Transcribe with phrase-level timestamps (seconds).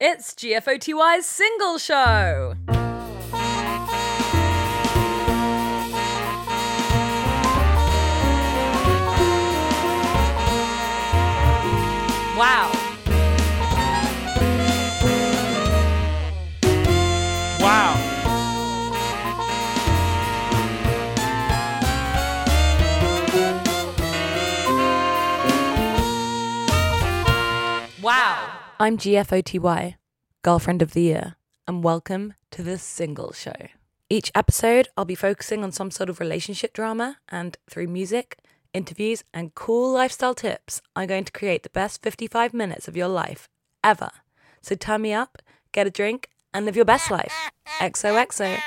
[0.00, 2.54] It's GFOTY's single show.
[12.36, 12.77] Wow.
[28.80, 29.96] I'm GFOTY,
[30.42, 31.34] Girlfriend of the Year,
[31.66, 33.66] and welcome to the Single Show.
[34.08, 38.38] Each episode, I'll be focusing on some sort of relationship drama, and through music,
[38.72, 43.08] interviews, and cool lifestyle tips, I'm going to create the best 55 minutes of your
[43.08, 43.48] life
[43.82, 44.10] ever.
[44.62, 45.42] So turn me up,
[45.72, 47.34] get a drink, and live your best life.
[47.80, 48.58] XOXO.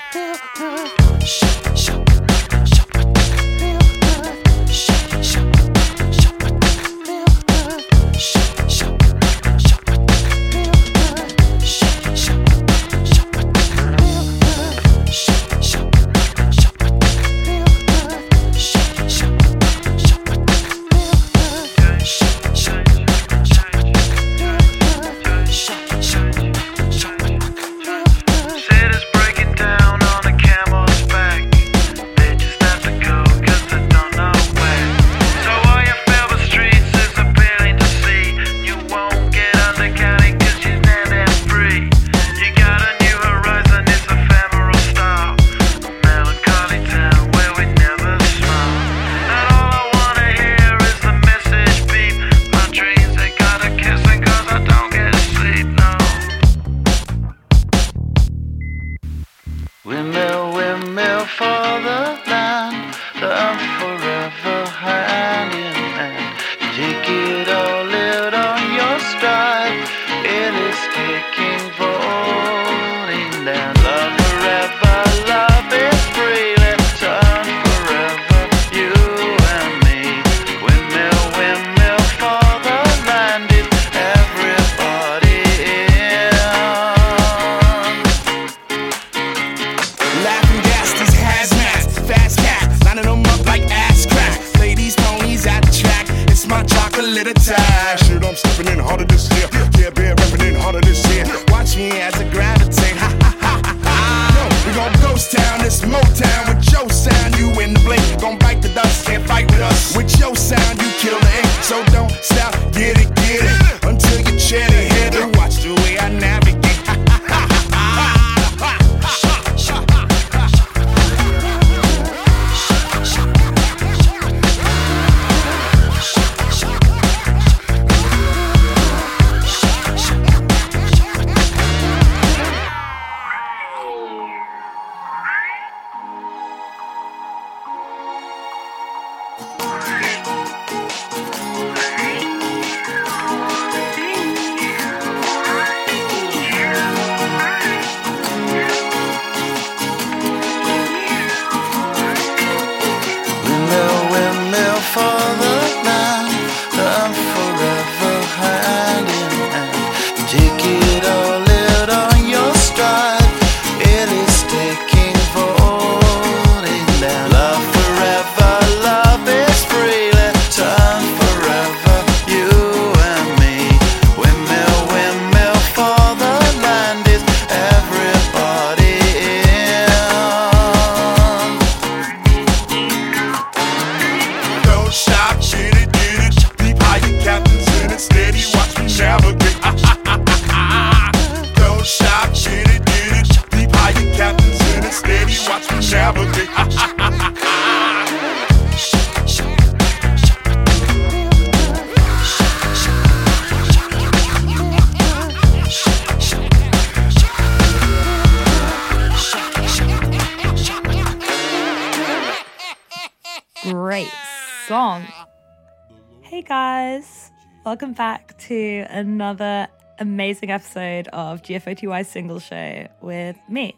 [218.91, 219.67] another
[219.99, 223.75] amazing episode of GFOTY Single Show with me,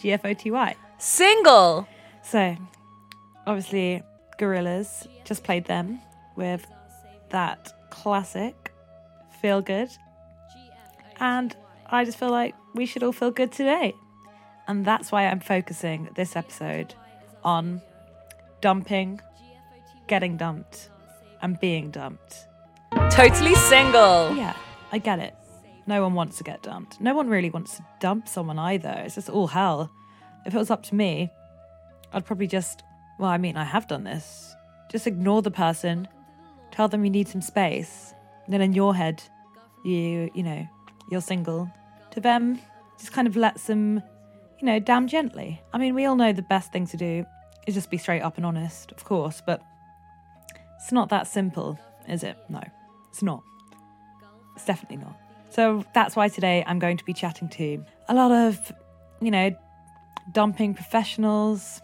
[0.00, 0.74] GFOTY.
[0.98, 1.88] Single!
[2.22, 2.56] So,
[3.46, 4.02] obviously,
[4.38, 6.00] Gorillaz just played them
[6.36, 6.66] with
[7.30, 8.72] that classic
[9.40, 9.90] Feel Good.
[11.20, 11.54] And
[11.86, 13.94] I just feel like we should all feel good today.
[14.66, 16.94] And that's why I'm focusing this episode
[17.42, 17.82] on
[18.60, 19.20] dumping,
[20.06, 20.88] getting dumped,
[21.42, 22.46] and being dumped.
[23.10, 24.34] Totally single.
[24.34, 24.56] Yeah,
[24.90, 25.34] I get it.
[25.86, 27.00] No one wants to get dumped.
[27.00, 29.02] No one really wants to dump someone either.
[29.04, 29.90] It's just all hell.
[30.46, 31.30] If it was up to me,
[32.12, 32.82] I'd probably just,
[33.18, 34.54] well, I mean, I have done this.
[34.90, 36.08] Just ignore the person,
[36.70, 38.14] tell them you need some space.
[38.44, 39.22] And then in your head,
[39.84, 40.66] you, you know,
[41.10, 41.70] you're single.
[42.12, 42.60] To them,
[42.98, 44.02] just kind of let them,
[44.58, 45.60] you know, damn gently.
[45.72, 47.26] I mean, we all know the best thing to do
[47.66, 49.62] is just be straight up and honest, of course, but
[50.76, 52.36] it's not that simple, is it?
[52.48, 52.62] No
[53.14, 53.44] it's not.
[54.56, 55.16] It's definitely not.
[55.50, 58.72] So that's why today I'm going to be chatting to a lot of,
[59.20, 59.54] you know,
[60.32, 61.80] dumping professionals,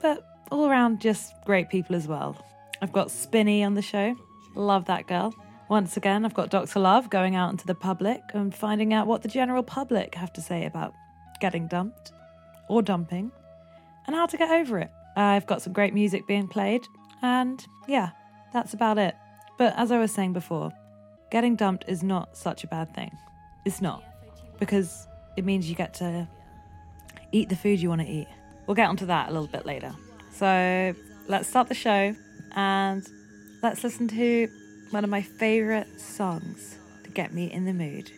[0.00, 2.36] but all around just great people as well.
[2.80, 4.14] I've got Spinny on the show.
[4.54, 5.34] Love that girl.
[5.68, 6.78] Once again, I've got Dr.
[6.78, 10.40] Love going out into the public and finding out what the general public have to
[10.40, 10.94] say about
[11.40, 12.12] getting dumped
[12.68, 13.32] or dumping
[14.06, 14.92] and how to get over it.
[15.16, 16.86] I've got some great music being played,
[17.22, 18.10] and yeah,
[18.52, 19.16] that's about it.
[19.56, 20.72] But as I was saying before,
[21.30, 23.10] getting dumped is not such a bad thing.
[23.64, 24.02] It's not,
[24.58, 25.06] because
[25.36, 26.28] it means you get to
[27.32, 28.28] eat the food you want to eat.
[28.66, 29.92] We'll get onto that a little bit later.
[30.32, 30.94] So
[31.28, 32.14] let's start the show
[32.52, 33.06] and
[33.62, 34.48] let's listen to
[34.90, 38.10] one of my favourite songs to get me in the mood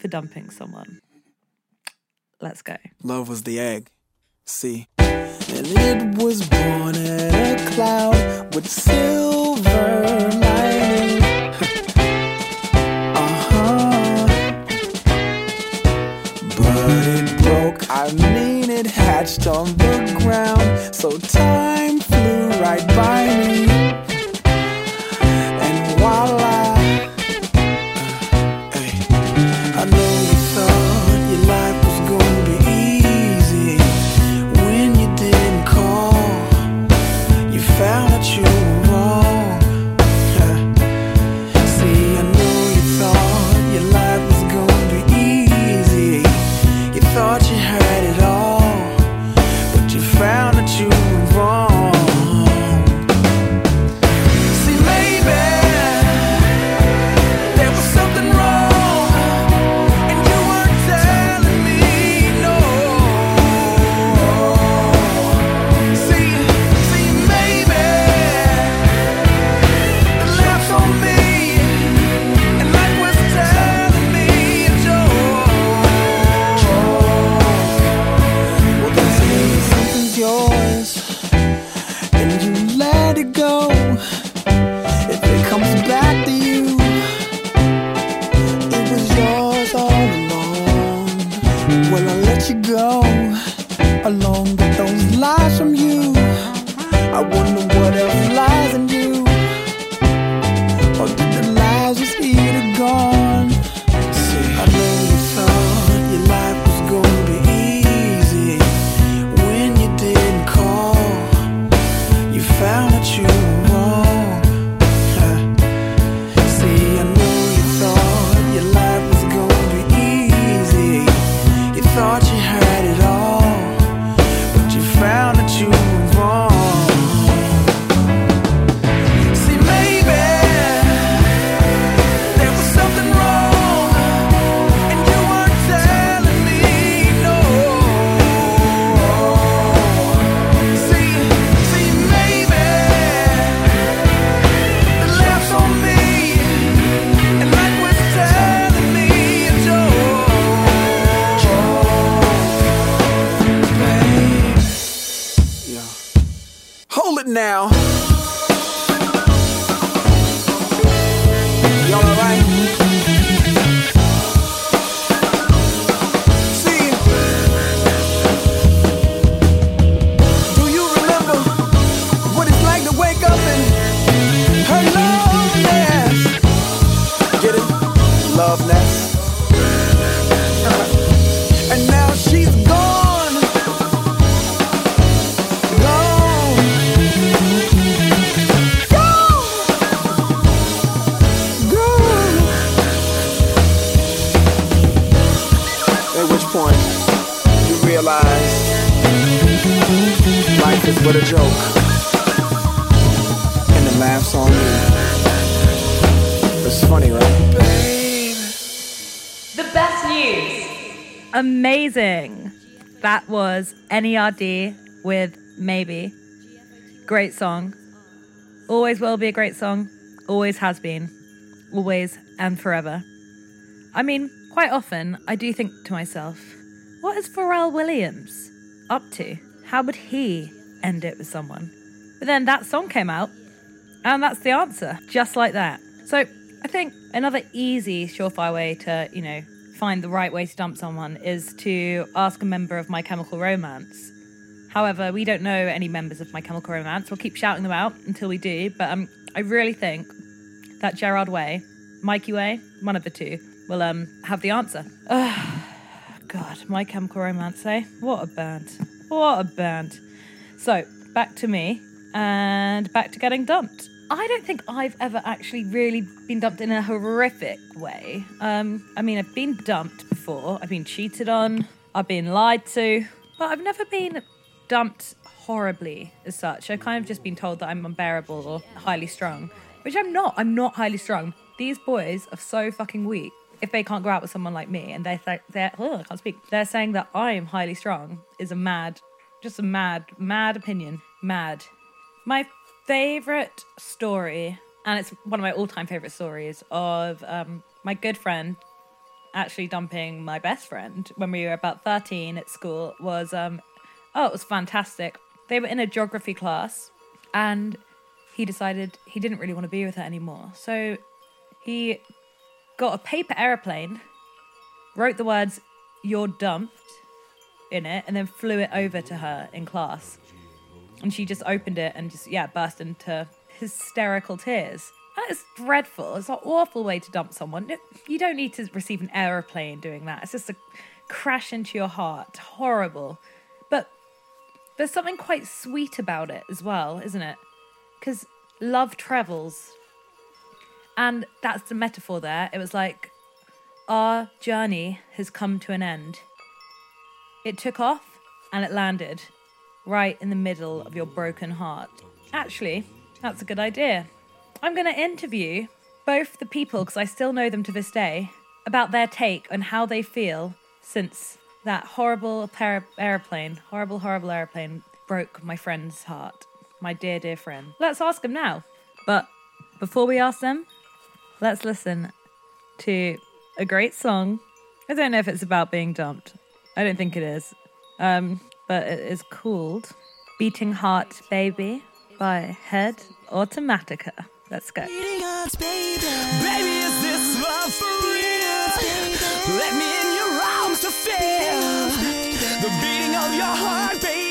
[0.00, 1.00] for dumping someone.
[2.40, 2.76] Let's go.
[3.02, 3.90] Love was the egg.
[4.44, 9.67] See, and it was born in a cloud with silver
[19.18, 20.94] mean, hatched on the ground.
[20.94, 24.07] So time flew right by me.
[196.18, 196.76] At which point
[197.68, 198.54] you realize
[200.60, 201.58] life is but a joke.
[203.70, 204.56] And the laughs on me.
[206.66, 207.54] It's funny, right?
[209.54, 211.30] The best news.
[211.34, 212.50] Amazing.
[213.02, 216.12] That was NERD with Maybe.
[217.06, 217.74] Great song.
[218.68, 219.88] Always will be a great song.
[220.28, 221.10] Always has been.
[221.72, 223.04] Always and forever.
[223.94, 226.36] I mean, quite often I do think to myself,
[227.00, 228.50] what is Pharrell Williams
[228.90, 229.36] up to?
[229.64, 230.50] How would he
[230.82, 231.70] end it with someone?
[232.18, 233.30] But then that song came out,
[234.04, 235.78] and that's the answer, just like that.
[236.06, 239.42] So I think another easy, surefire way to, you know,
[239.76, 243.38] find the right way to dump someone is to ask a member of My Chemical
[243.38, 244.10] Romance.
[244.70, 247.12] However, we don't know any members of My Chemical Romance.
[247.12, 248.70] We'll keep shouting them out until we do.
[248.70, 250.08] But um, I really think
[250.80, 251.62] that Gerard Way,
[252.02, 253.38] Mikey Way, one of the two,
[253.68, 254.84] will um have the answer.
[255.08, 255.62] Ugh,
[256.28, 257.82] God, My Chemical Romance, eh?
[258.00, 258.68] What a band.
[259.08, 259.98] What a band.
[260.58, 260.84] So,
[261.14, 261.80] back to me
[262.14, 263.88] and back to getting dumped.
[264.10, 268.24] I don't think I've ever actually really been dumped in a horrific way.
[268.40, 273.04] Um, I mean, I've been dumped before, I've been cheated on, I've been lied to,
[273.38, 274.22] but I've never been
[274.68, 276.70] dumped horribly as such.
[276.70, 279.50] I've kind of just been told that I'm unbearable or highly strung,
[279.82, 280.34] which I'm not.
[280.36, 281.34] I'm not highly strung.
[281.58, 283.32] These boys are so fucking weak.
[283.60, 286.02] If they can't go out with someone like me and they're, th- they're oh, I
[286.04, 289.00] can't speak, they're saying that I am highly strung is a mad,
[289.42, 291.02] just a mad, mad opinion.
[291.22, 291.64] Mad.
[292.24, 292.46] My
[292.86, 298.56] favorite story, and it's one of my all-time favorite stories of um, my good friend
[299.34, 303.60] actually dumping my best friend when we were about 13 at school was um
[304.14, 306.90] oh it was fantastic they were in a geography class
[307.34, 307.76] and
[308.34, 310.96] he decided he didn't really want to be with her anymore so
[311.60, 312.00] he
[312.78, 314.00] got a paper aeroplane
[314.96, 315.60] wrote the words
[316.02, 316.72] you're dumped
[317.70, 320.18] in it and then flew it over to her in class.
[321.02, 324.90] And she just opened it and just yeah burst into hysterical tears.
[325.16, 326.14] That is dreadful.
[326.14, 327.70] It's an awful way to dump someone.
[328.06, 330.22] You don't need to receive an aeroplane doing that.
[330.22, 330.56] It's just a
[331.08, 332.36] crash into your heart.
[332.36, 333.18] Horrible.
[333.68, 333.90] But
[334.76, 337.36] there's something quite sweet about it as well isn't it?
[337.98, 338.26] Because
[338.60, 339.72] love travels
[340.98, 343.10] and that's the metaphor there it was like
[343.88, 346.20] our journey has come to an end
[347.46, 348.18] it took off
[348.52, 349.22] and it landed
[349.88, 351.90] right in the middle of your broken heart.
[352.32, 352.84] Actually,
[353.22, 354.06] that's a good idea.
[354.62, 355.66] I'm going to interview
[356.04, 358.30] both the people, because I still know them to this day,
[358.66, 362.50] about their take on how they feel since that horrible
[362.98, 366.46] aeroplane, horrible, horrible aeroplane broke my friend's heart.
[366.80, 367.68] My dear, dear friend.
[367.80, 368.64] Let's ask them now.
[369.06, 369.26] But
[369.80, 370.66] before we ask them,
[371.40, 372.12] let's listen
[372.78, 373.18] to
[373.58, 374.40] a great song.
[374.88, 376.34] I don't know if it's about being dumped.
[376.76, 377.54] I don't think it is.
[377.98, 379.90] Um, but it is called
[380.38, 381.82] Beating Heart Baby
[382.18, 384.12] by Head Automatica.
[384.50, 384.82] Let's go.
[384.82, 384.98] Baby,
[386.78, 388.68] is this love for real?
[389.58, 391.90] Let me in your arms to feel
[392.62, 394.27] the beating of your heart, baby.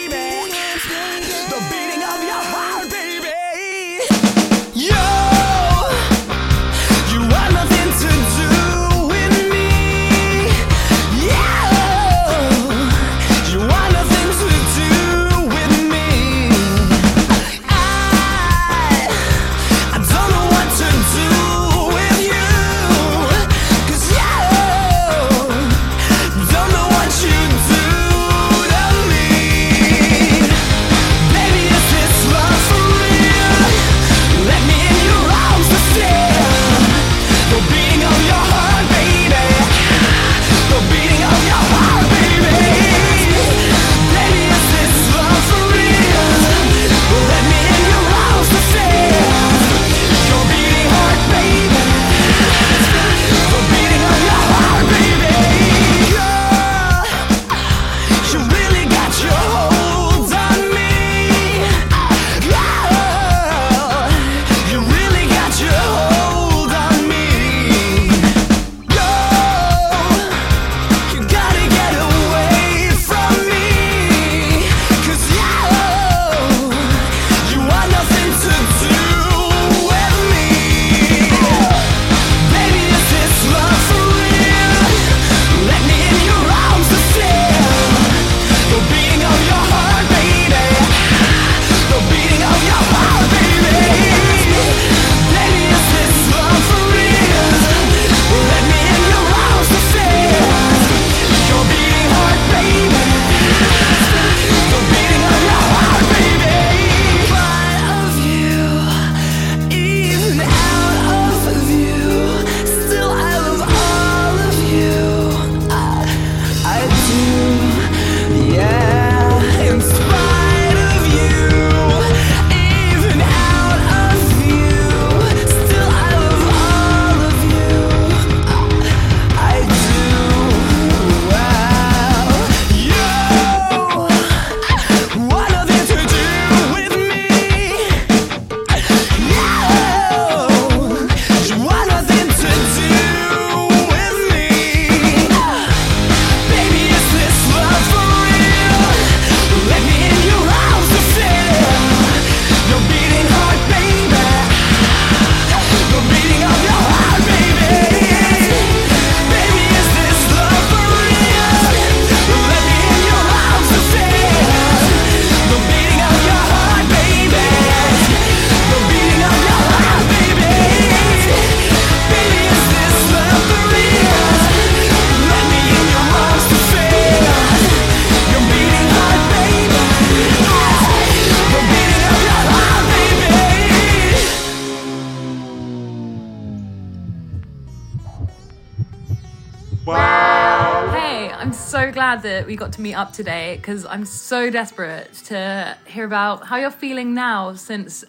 [191.91, 196.47] Glad that we got to meet up today because I'm so desperate to hear about
[196.47, 198.03] how you're feeling now since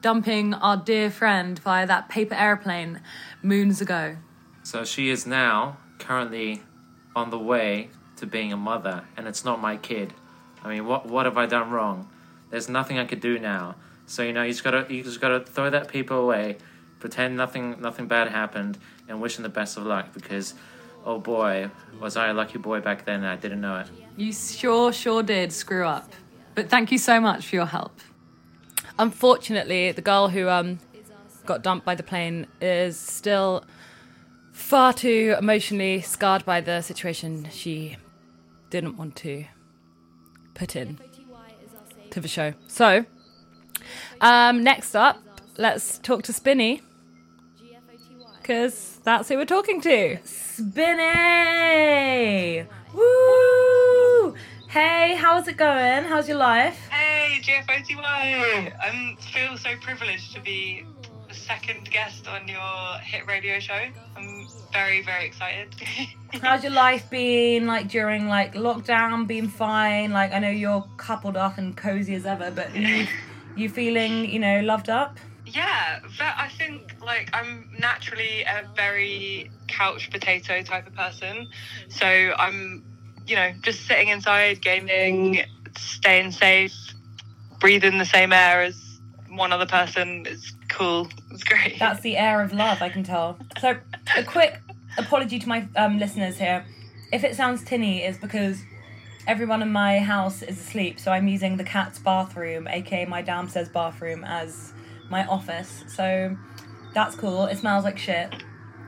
[0.00, 3.00] dumping our dear friend via that paper airplane
[3.42, 4.16] moons ago.
[4.62, 6.62] So she is now currently
[7.16, 10.12] on the way to being a mother, and it's not my kid.
[10.62, 12.08] I mean, what what have I done wrong?
[12.50, 13.76] There's nothing I could do now.
[14.06, 16.58] So you know, you just gotta you just gotta throw that paper away,
[17.00, 20.12] pretend nothing nothing bad happened, and wish the best of luck.
[20.12, 20.54] Because,
[21.04, 21.70] oh boy,
[22.00, 23.24] was I a lucky boy back then?
[23.24, 23.88] I didn't know it.
[24.16, 26.12] You sure, sure did screw up.
[26.54, 28.00] But thank you so much for your help.
[28.98, 30.78] Unfortunately, the girl who um,
[31.46, 33.64] got dumped by the plane is still
[34.52, 37.96] far too emotionally scarred by the situation she
[38.70, 39.44] didn't want to
[40.54, 40.98] put in
[42.10, 42.54] to the show.
[42.68, 43.04] So,
[44.20, 45.20] um, next up,
[45.56, 46.82] let's talk to Spinny.
[48.44, 50.18] Because that's who we're talking to.
[50.22, 51.06] Spinny!
[52.92, 54.34] Woo!
[54.68, 56.04] Hey, how's it going?
[56.04, 56.78] How's your life?
[56.90, 58.02] Hey, GFOTY!
[58.02, 60.84] I feel so privileged to be
[61.26, 63.80] the second guest on your hit radio show.
[64.14, 65.74] I'm very, very excited.
[66.42, 69.26] How's your life been like during like lockdown?
[69.26, 70.10] Been fine?
[70.10, 73.06] Like I know you're coupled up and cozy as ever, but you
[73.56, 75.16] you feeling you know loved up?
[75.54, 81.48] Yeah, but I think like I'm naturally a very couch potato type of person.
[81.88, 82.84] So I'm,
[83.26, 85.42] you know, just sitting inside, gaming,
[85.78, 86.74] staying safe,
[87.60, 88.80] breathing the same air as
[89.28, 91.08] one other person is cool.
[91.30, 91.78] It's great.
[91.78, 93.38] That's the air of love, I can tell.
[93.60, 93.76] So,
[94.16, 94.60] a quick
[94.98, 96.64] apology to my um, listeners here.
[97.12, 98.62] If it sounds tinny, is because
[99.26, 103.68] everyone in my house is asleep, so I'm using the cat's bathroom, aka my downstairs
[103.68, 104.73] bathroom, as
[105.10, 105.84] my office.
[105.88, 106.36] So
[106.92, 107.46] that's cool.
[107.46, 108.34] It smells like shit.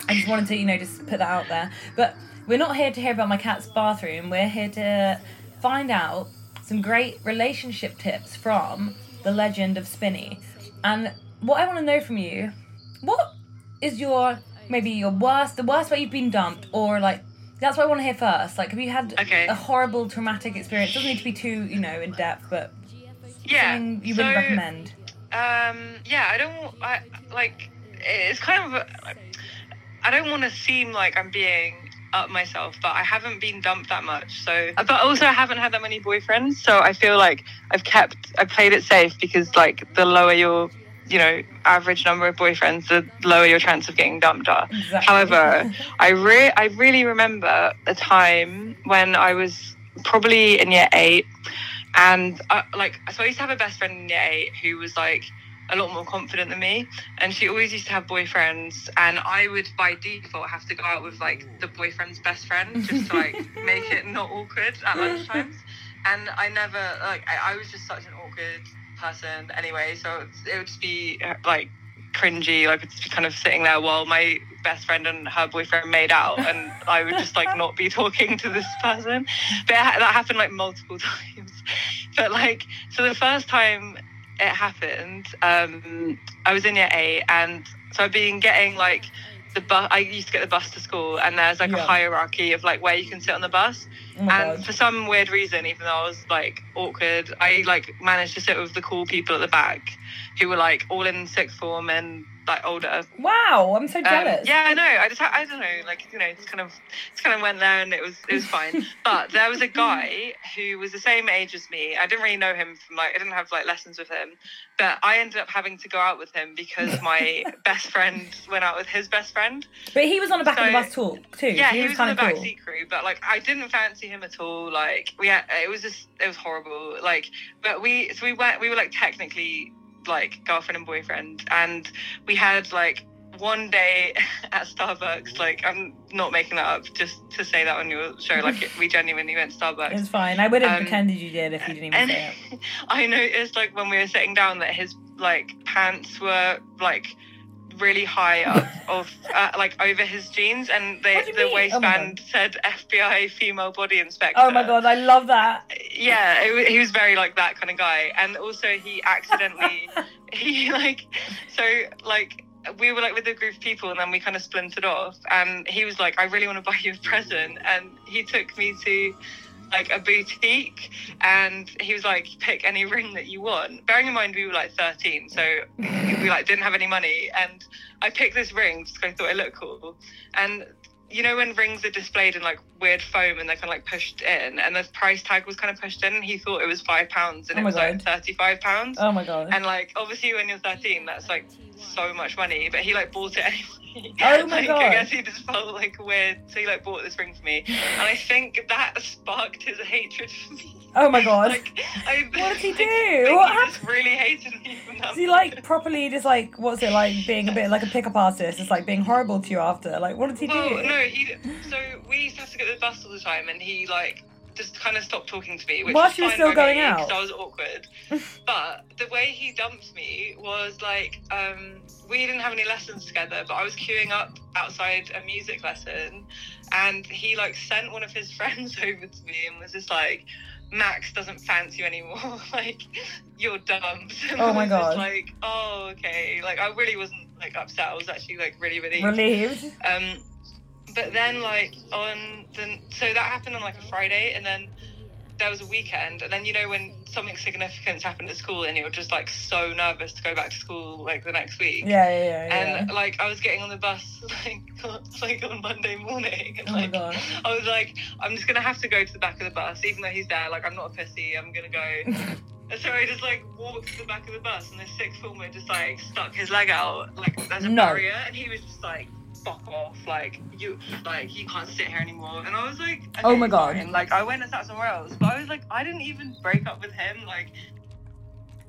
[0.09, 1.71] I just wanted to, you know, just put that out there.
[1.97, 2.15] But
[2.47, 4.31] we're not here to hear about my cat's bathroom.
[4.31, 5.21] We're here to
[5.61, 6.29] find out
[6.63, 10.41] some great relationship tips from the legend of Spinny.
[10.85, 12.53] And what I want to know from you,
[13.01, 13.33] what
[13.81, 17.23] is your maybe your worst, the worst way you've been dumped, or like
[17.61, 18.59] that's what I want to hear first.
[18.59, 19.47] Like, have you had Okay.
[19.47, 20.93] a horrible traumatic experience?
[20.93, 22.73] Doesn't need to be too, you know, in depth, but
[23.45, 23.75] yeah.
[23.75, 24.93] something you so, wouldn't recommend.
[25.33, 26.99] Um, yeah, I don't I
[27.35, 28.83] like it's kind of
[30.05, 33.89] I don't want to seem like I'm being up myself, but I haven't been dumped
[33.89, 34.43] that much.
[34.45, 38.17] So, but also I haven't had that many boyfriends, so I feel like I've kept
[38.39, 40.71] I played it safe because like the lower your
[41.09, 44.69] you know average number of boyfriends, the lower your chance of getting dumped are.
[44.71, 45.01] Exactly.
[45.07, 51.27] However, I re- I really remember a time when I was probably in year eight,
[51.97, 54.79] and I, like so I used to have a best friend in year eight who
[54.79, 55.25] was like
[55.71, 59.49] a lot more confident than me, and she always used to have boyfriends, and I
[59.49, 63.15] would by default have to go out with like the boyfriend's best friend just to
[63.15, 65.57] like make it not awkward at lunchtimes,
[66.05, 70.59] and I never like I, I was just such an awkward person anyway, so it
[70.59, 71.73] would just be uh, like
[72.15, 76.13] cringy, like it's kind of sitting there while my best friend and her boyfriend made
[76.13, 79.25] out, and I would just like not be talking to this person.
[79.67, 81.36] But it that happened like multiple times.
[82.17, 83.99] But like, so the first time
[84.41, 89.05] it happened, um, I was in year eight, and so I've been getting like
[89.55, 89.89] the bus.
[89.91, 91.79] I used to get the bus to school, and there's like Yeah.
[91.79, 93.87] a hierarchy of like where you can sit on the bus.
[94.19, 94.65] Oh and God.
[94.67, 98.59] for some weird reason, even though I was like awkward, I like managed to sit
[98.59, 99.99] with the cool people at the back,
[100.41, 103.03] who were like all in sixth form and like older.
[103.19, 104.47] Wow, I'm so Um, jealous.
[104.47, 104.83] yeah, I know.
[104.83, 105.67] I just, I don't know.
[105.87, 106.73] Like, you know, it's kind of,
[107.13, 108.87] it's kind of went there, and it was, it was fine.
[109.05, 111.97] but there was a guy who was the same age as me.
[111.97, 114.31] I didn't really know him from like, I didn't have like lessons with him,
[114.79, 118.65] but I ended up having to go out with him because my best friend went
[118.65, 119.67] out with his best friend.
[119.95, 121.49] But he was on the back of the bus talk too.
[121.49, 122.43] Yeah, so he, was in kind the of cool.
[122.43, 124.71] backseat crew, but like I didn't fancy him at all.
[124.73, 126.97] Like we had, it was just it was horrible.
[127.03, 127.31] Like,
[127.63, 129.73] but we so we went we were like technically
[130.07, 131.91] like girlfriend and boyfriend, and
[132.27, 133.07] we had like
[133.39, 134.15] one day
[134.53, 135.39] at Starbucks.
[135.39, 138.37] Like I'm not making that up, just to say that on your show.
[138.37, 139.99] Like we genuinely went to Starbucks.
[139.99, 140.41] It's fine.
[140.41, 142.59] I would have Um, pretended you did if you didn't even say it.
[142.89, 147.07] I noticed like when we were sitting down that his like pants were like
[147.79, 151.45] really high up of uh, like over his jeans and they, What do you the
[151.45, 151.53] mean?
[151.53, 154.41] Oh waistband said FBI female body inspector.
[154.41, 155.71] Oh my god, I love that.
[155.93, 159.89] Yeah, it, he was very like that kind of guy, and also he accidentally
[160.33, 161.07] he like
[161.49, 161.63] so
[162.05, 162.45] like
[162.79, 165.17] we were like with a group of people and then we kind of splintered off
[165.31, 168.57] and he was like i really want to buy you a present and he took
[168.59, 169.15] me to
[169.73, 173.85] like a boutique and he was like pick any ring that you want.
[173.87, 175.43] Bearing in mind we were like 13 so
[175.79, 177.65] we like didn't have any money and
[178.03, 179.97] i picked this ring just because i thought it looked cool.
[180.35, 180.67] And
[181.11, 183.87] you know when rings are displayed in like weird foam and they're kind of like
[183.87, 186.67] pushed in, and the price tag was kind of pushed in, and he thought it
[186.69, 188.99] was five pounds, and Oh it was like thirty-five pounds.
[189.01, 189.49] Oh my god.
[189.53, 193.37] And like obviously when you're 13, that's like so much money, but he like bought
[193.37, 194.15] it anyway.
[194.21, 194.83] Oh my like, God.
[194.83, 197.65] I guess he just felt like weird, so he like bought this ring for me,
[197.67, 200.77] and I think that sparked his hatred for me.
[200.97, 201.49] oh my god.
[201.51, 202.85] Like, I, What did he do?
[203.35, 203.75] What he happened?
[203.75, 204.79] just really hated me.
[205.11, 208.17] Is he like properly just like what's it like being a bit like a pickup
[208.17, 208.59] artist?
[208.61, 209.99] It's like being horrible to you after.
[209.99, 210.53] Like what did he do?
[210.55, 211.35] Well, no, he.
[211.71, 211.77] So
[212.09, 214.23] we used to have to get the bus all the time, and he like
[214.55, 215.85] just kind of stopped talking to me.
[215.85, 216.99] Which While was she was fine still by going me, out?
[217.01, 217.87] 'cause I was awkward.
[218.47, 223.45] but the way he dumped me was like, um, we didn't have any lessons together,
[223.47, 226.25] but I was queuing up outside a music lesson,
[226.73, 230.25] and he like sent one of his friends over to me and was just like.
[230.73, 232.41] Max doesn't fancy you anymore.
[232.53, 232.83] like,
[233.39, 234.17] you're dumped.
[234.33, 234.97] And Oh I my was just God.
[234.97, 236.41] Like, oh, okay.
[236.43, 237.87] Like, I really wasn't like upset.
[237.91, 239.65] I was actually like really, really Relieved.
[239.85, 240.19] um,
[240.97, 244.67] but then like on the so that happened on like a Friday, and then
[245.39, 248.75] there was a weekend, and then you know when something significant happened at school, and
[248.77, 251.85] you're just like so nervous to go back to school like the next week.
[251.87, 252.47] Yeah, yeah, yeah.
[252.47, 252.81] yeah.
[252.81, 254.03] And like I was getting on the bus
[254.45, 257.15] like on- like on Monday morning, and Oh like God.
[257.45, 259.85] I was like, I'm just gonna have to go to the back of the bus,
[259.85, 260.49] even though he's there.
[260.51, 261.37] Like I'm not a pussy.
[261.39, 262.13] I'm gonna go.
[262.69, 265.21] And so I just like walked to the back of the bus, and this sixth
[265.21, 267.85] former just like stuck his leg out like as a No.
[267.85, 269.07] barrier, and he was just like,
[269.47, 269.97] "Fuck off!
[270.07, 273.77] Like you, like he can't sit here anymore." And I was like, Oh my God.
[273.77, 276.37] fine." Like I went and sat somewhere else, but I was like, I didn't even
[276.43, 277.25] break up with him.
[277.25, 277.53] Like,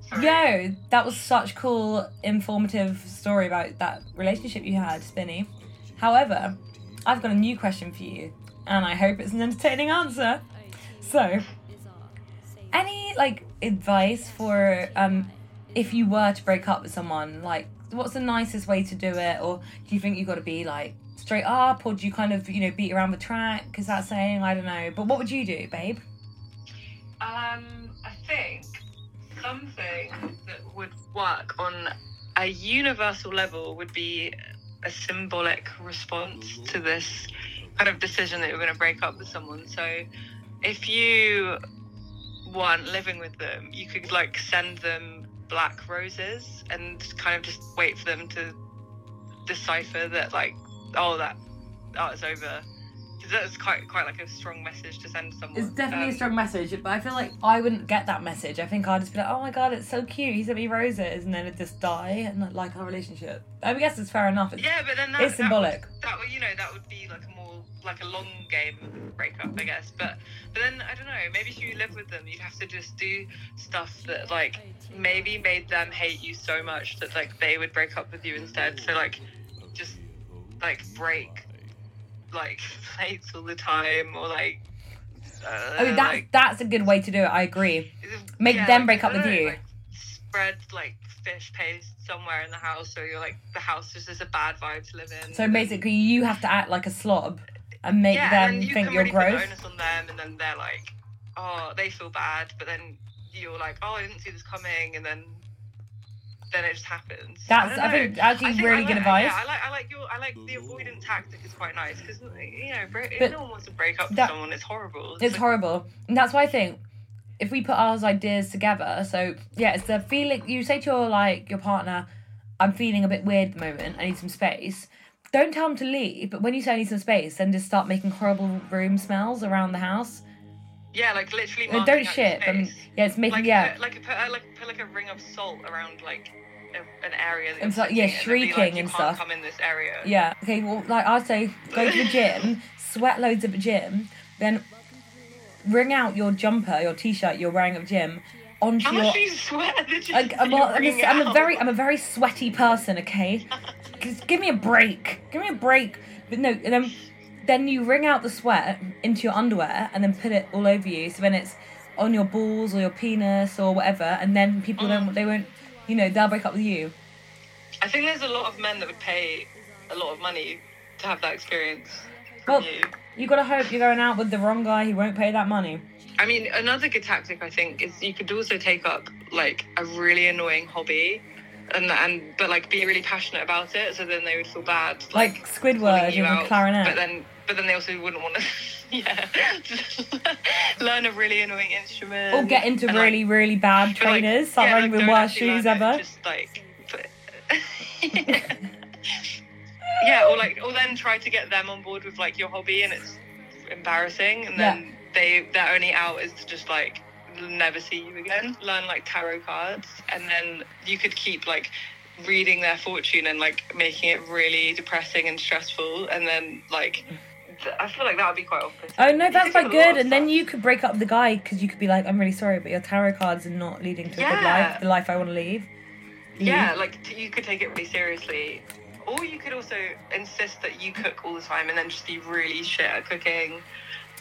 [0.07, 0.25] sorry.
[0.25, 5.47] Yo, that was such cool, informative story about that relationship you had, Spinny.
[5.97, 6.55] However,
[7.05, 8.33] I've got a new question for you,
[8.67, 10.41] and I hope it's an entertaining answer.
[11.01, 11.39] So,
[12.71, 15.31] any like advice for um,
[15.73, 17.41] if you were to break up with someone?
[17.41, 20.41] Like, what's the nicest way to do it, or do you think you've got to
[20.41, 23.77] be like straight up, or do you kind of you know beat around the track?
[23.77, 24.91] Is that saying I don't know?
[24.95, 25.99] But what would you do, babe?
[27.19, 28.65] Um, I think
[29.41, 31.89] something that would work on
[32.37, 34.33] a universal level would be
[34.83, 37.27] a symbolic response to this
[37.77, 39.67] kind of decision that you're going to break up with someone.
[39.67, 40.03] So,
[40.63, 41.57] if you
[42.53, 45.16] weren't living with them, you could like send them
[45.49, 48.53] black roses and kind of just wait for them to
[49.45, 50.55] decipher that, like,
[50.95, 51.37] oh, that,
[51.97, 52.61] oh, it's over.
[53.31, 55.59] That's quite quite like a strong message to send someone.
[55.59, 58.59] It's definitely a Um, strong message, but I feel like I wouldn't get that message.
[58.59, 60.35] I think I'd just be like, "Oh my god, it's so cute.
[60.35, 63.43] He sent me roses," and then it'd just die, and not like our relationship.
[63.63, 64.53] I guess it's fair enough.
[64.53, 65.81] It's, Yeah, but then that, it's symbolic.
[65.81, 68.27] That would, that would, you know, that would be like a more like a long
[68.49, 69.91] game breakup, I guess.
[69.97, 70.19] But
[70.53, 71.13] but then I don't know.
[71.33, 73.27] Maybe if you live with them, you'd have to just do
[73.57, 74.55] stuff that like
[74.95, 78.35] maybe made them hate you so much that like they would break up with you
[78.35, 78.79] instead.
[78.79, 79.19] So like
[79.73, 79.97] just
[80.61, 81.45] like break
[82.33, 82.59] like
[82.95, 84.59] plates all the time or like.
[85.47, 87.25] Uh, mean, that's like, that's a good way to do it.
[87.25, 87.91] I agree.
[88.39, 89.45] Make them break up with know, you.
[89.47, 89.59] Like,
[89.91, 94.09] spread like fish paste somewhere in the house, so you're like the house is just
[94.09, 95.33] is a bad vibe to live in.
[95.33, 97.39] So basically, you have to act like a slob
[97.83, 99.43] and make yeah, them and you think can you're really put gross.
[99.43, 100.87] onus on them, and then they're like,
[101.37, 102.97] oh, they feel bad, but then
[103.31, 105.23] you're like, oh, I didn't see this coming, and then
[106.53, 107.39] then it just happens.
[107.47, 109.25] That's don't I, think actually I think really I good advice.
[109.25, 112.21] Yeah, I like I like your I like the avoidant tactic is quite nice because
[112.21, 115.15] you know break, if no one wants to break up with that- someone, it's horrible.
[115.15, 115.85] It's like- horrible.
[116.07, 116.79] And that's why I think
[117.39, 121.09] if we put our ideas together, so yeah, it's the feeling you say to your
[121.09, 122.07] like your partner,
[122.59, 124.87] I'm feeling a bit weird at the moment, I need some space.
[125.33, 127.65] Don't tell them to leave, but when you say I need some space, then just
[127.65, 130.21] start making horrible room smells around the house.
[130.97, 131.69] Yeah, like literally.
[131.69, 132.41] Uh, marking don't shit.
[132.41, 132.73] Space.
[132.97, 133.73] yeah, it's making like yeah.
[133.73, 136.31] put, like put uh, like put like a ring of salt around like
[136.73, 137.53] a, an area.
[137.53, 139.19] That And you're so- yeah, in, and shrieking like, and stuff.
[139.19, 139.97] Come in this area.
[140.05, 140.33] Yeah.
[140.41, 140.63] Okay.
[140.63, 144.63] Well, like I'd say, go to the gym, sweat loads at the gym, then
[145.67, 148.21] wring out your jumper, your t-shirt you're wearing at the gym
[148.59, 149.03] onto How your.
[149.03, 150.15] much do you sweat at the gym?
[150.15, 152.97] Like, I'm, You're a, I'm, a, I'm a very, I'm a very sweaty person.
[152.97, 153.47] Okay,
[154.27, 155.21] give me a break.
[155.31, 155.99] Give me a break.
[156.29, 156.91] But no, and then,
[157.47, 160.87] then you wring out the sweat into your underwear and then put it all over
[160.87, 161.09] you.
[161.09, 161.55] So then it's
[161.97, 164.89] on your balls or your penis or whatever, and then people Mm.
[164.89, 165.47] don't, they won't,
[165.87, 166.91] you know, they'll break up with you.
[167.81, 169.47] I think there's a lot of men that would pay
[169.89, 170.59] a lot of money
[170.99, 171.89] to have that experience
[172.47, 172.81] Well, you.
[173.15, 174.85] you gotta hope you're going out with the wrong guy.
[174.85, 175.79] He won't pay that money.
[176.19, 179.85] I mean, another good tactic I think is you could also take up like a
[179.85, 181.21] really annoying hobby.
[181.75, 185.03] And, and but like be really passionate about it, so then they would feel bad.
[185.13, 186.85] Like calling Squidward you with clarinet.
[186.85, 188.43] But then, but then they also wouldn't want to,
[188.91, 189.27] yeah,
[190.81, 192.35] learn a really annoying instrument.
[192.35, 194.51] Or get into and, like, really, really bad but, like, trainers.
[194.51, 195.97] Start yeah, like, with don't worst shoes learn it, ever.
[195.97, 197.07] Just like, put-
[200.03, 202.83] yeah, or like, or then try to get them on board with like your hobby,
[202.83, 203.17] and it's
[203.71, 207.01] embarrassing, and then they their only out is to just like
[207.41, 208.57] never see you again.
[208.61, 211.71] Learn like tarot cards, and then you could keep like
[212.25, 217.03] reading their fortune and like making it really depressing and stressful, and then like.
[217.79, 218.95] I feel like that would be quite off-putting.
[218.97, 219.97] Oh no, that's quite do a lot good.
[219.97, 222.31] And then you could break up the guy because you could be like, "I'm really
[222.31, 225.17] sorry, but your tarot cards are not leading to a good life, the life I
[225.17, 225.65] want to leave."
[226.39, 228.61] Yeah, like t- you could take it really seriously.
[229.07, 229.77] Or you could also
[230.13, 233.61] insist that you cook all the time and then just be really shit at cooking.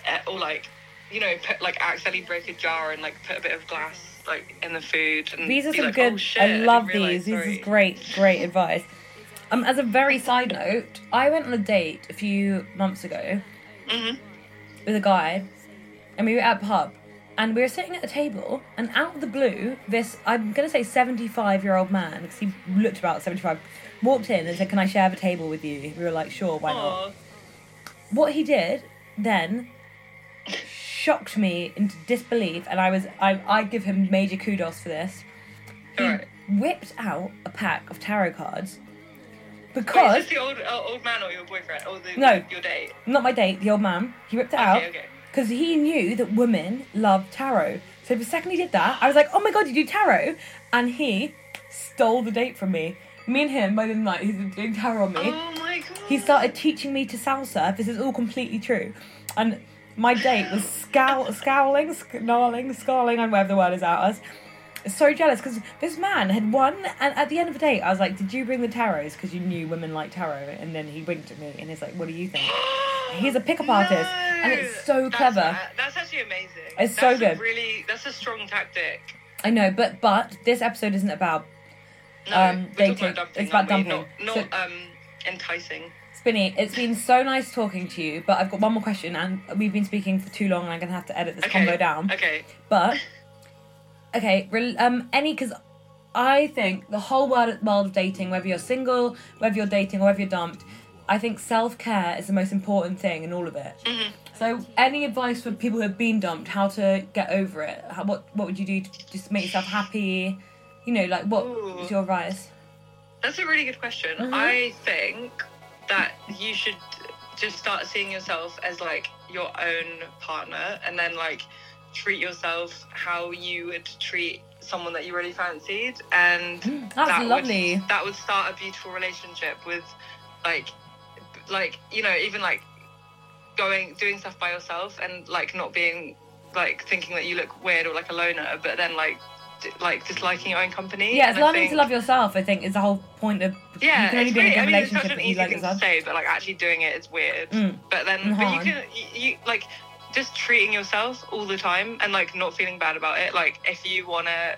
[0.08, 0.68] Uh, or like,
[1.10, 4.00] you know, put like accidentally break a jar and like put a bit of glass
[4.26, 5.34] like in the food.
[5.36, 6.12] And These are some like, good.
[6.14, 7.34] Oh, shit, I love realise, these.
[7.34, 8.84] This sorry." is great, great advice.
[9.50, 13.40] Um, as a very side note, I went on a date a few months ago
[13.88, 14.18] Mhm.
[14.84, 15.44] with a guy,
[16.18, 16.94] and we were at a pub,
[17.38, 20.68] and we were sitting at a table, and out of the blue, this I'm gonna
[20.68, 23.60] say 75 year old man, because he looked about 75,
[24.02, 26.58] walked in and said, "Can I share the table with you?" We were like, "Sure,
[26.58, 27.12] why not?"
[28.10, 28.82] What he did
[29.18, 29.68] then
[30.68, 35.24] shocked me into disbelief and i was i i give him major kudos for this
[35.98, 36.28] he Alright.
[36.48, 38.78] whipped out a pack of tarot cards
[39.76, 42.42] Wait, because is this the old uh, old man or your boyfriend or the No.
[42.50, 42.92] your date?
[43.06, 45.04] not my date the old man he ripped it out Okay, okay.
[45.30, 49.14] because he knew that women love tarot so the second he did that i was
[49.16, 50.34] like oh my god you do tarot
[50.72, 51.34] and he
[51.70, 55.04] stole the date from me me and him by the night he's been doing tarot
[55.06, 55.98] on me Oh my god.
[56.08, 57.76] he started teaching me to salsa.
[57.76, 58.94] This is all completely true.
[59.36, 59.60] And
[59.96, 64.20] my date was scowl, scowling, snarling, scarling, and whatever the word is at was
[64.88, 66.74] so jealous because this man had won.
[67.00, 69.12] And at the end of the day, I was like, Did you bring the tarots?
[69.14, 70.56] Because you knew women like tarot.
[70.60, 72.44] And then he winked at me and he's like, What do you think?
[73.18, 74.10] He's a pickup artist.
[74.10, 75.58] And it's so That's- clever.
[75.76, 76.48] That's actually amazing.
[76.78, 77.40] It's that's so a good.
[77.40, 79.00] really, that's a strong tactic.
[79.44, 81.46] I know, but but this episode isn't about
[82.28, 83.04] No, Um, dating.
[83.04, 83.88] about dumping, It's about dumping.
[83.88, 84.72] Not, not So- um,
[85.26, 85.92] enticing.
[86.14, 86.54] Spinny.
[86.58, 89.72] It's been so nice talking to you, but I've got one more question, and we've
[89.72, 91.58] been speaking for too long, and I'm gonna have to edit this Okay.
[91.64, 92.10] combo down.
[92.10, 92.44] Okay.
[92.68, 92.98] But
[94.14, 95.52] okay, um, any because
[96.14, 100.06] I think the whole world world of dating, whether you're single, whether you're dating, or
[100.06, 100.64] whether you're dumped,
[101.08, 103.74] I think self care is the most important thing in all of it.
[103.84, 104.10] Mm-hmm.
[104.34, 107.84] So, any advice for people who have been dumped, how to get over it?
[107.90, 110.38] How, what what would you do to just make yourself happy?
[110.86, 111.78] You know, like what Ooh.
[111.80, 112.48] is your advice?
[113.22, 114.16] That's a really good question.
[114.18, 114.32] Mhm.
[114.32, 115.32] I think
[115.88, 116.76] that you should
[117.36, 119.86] just start seeing yourself as like your own
[120.20, 121.42] partner and then like
[122.02, 126.60] treat yourself how you would treat someone that you really fancied and
[126.94, 127.76] That's that lovely.
[127.76, 129.84] would that would start a beautiful relationship with
[130.44, 130.68] like
[131.48, 132.62] like you know even like
[133.56, 136.16] going doing stuff by yourself and like not being
[136.54, 139.18] like thinking that you look weird or like a loner but then like
[139.62, 142.36] d- like disliking your own company Yeah, it's learning think- to love yourself.
[142.36, 144.54] I think is the whole point of yeah, you can only it's be in a
[144.54, 146.80] good I mean, it's such relationship an easy thing to say, but like actually doing
[146.82, 147.50] it is weird.
[147.50, 147.78] Mm.
[147.90, 149.64] But then, And but you can, you, you like
[150.16, 153.34] just treating yourself all the time and like not feeling bad about it.
[153.34, 154.56] Like if you wanna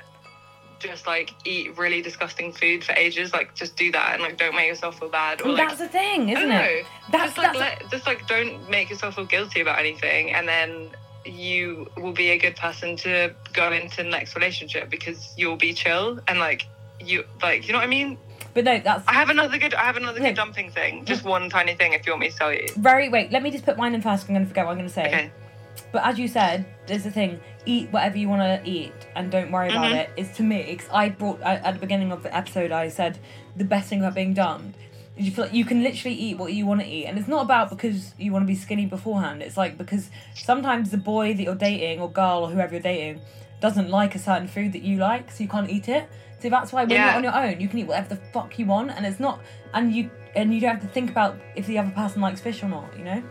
[0.78, 4.54] just like eat really disgusting food for ages, like just do that and like don't
[4.54, 5.42] make yourself feel bad.
[5.42, 6.86] Or like that's the thing, isn't it?
[7.10, 10.46] That's just like that's let, just like don't make yourself feel guilty about anything, and
[10.46, 10.90] then
[11.24, 15.74] you will be a good person to go into the next relationship because you'll be
[15.74, 16.66] chill and like
[17.00, 18.16] you like you know what I mean.
[18.54, 19.74] but no, that's I have another good.
[19.74, 20.28] I have another Yeah.
[20.28, 21.04] good dumping thing.
[21.04, 22.68] Just one tiny thing, if you want me to tell you.
[22.76, 23.32] very wait.
[23.32, 24.28] Let me just put mine in first.
[24.28, 25.06] I'm going to forget what I'm going to say.
[25.08, 25.30] Okay.
[25.92, 29.50] But as you said, there's the thing: eat whatever you want to eat, and don't
[29.50, 29.96] worry about Mhm.
[29.96, 30.10] it.
[30.16, 30.76] It's to me.
[30.76, 32.72] Cause I brought I, at the beginning of the episode.
[32.72, 33.18] I said
[33.56, 34.78] the best thing about being dumped
[35.16, 37.26] is you feel like you can literally eat what you want to eat, and it's
[37.28, 39.42] not about because you want to be skinny beforehand.
[39.42, 43.20] It's like because sometimes the boy that you're dating or girl or whoever you're dating
[43.60, 46.08] doesn't like a certain food that you like, so you can't eat it.
[46.40, 47.06] So that's why when Yeah.
[47.06, 49.40] you're on your own, you can eat whatever the fuck you want, and it's not,
[49.74, 52.62] and you and you don't have to think about if the other person likes fish
[52.62, 52.96] or not.
[52.96, 53.22] You know.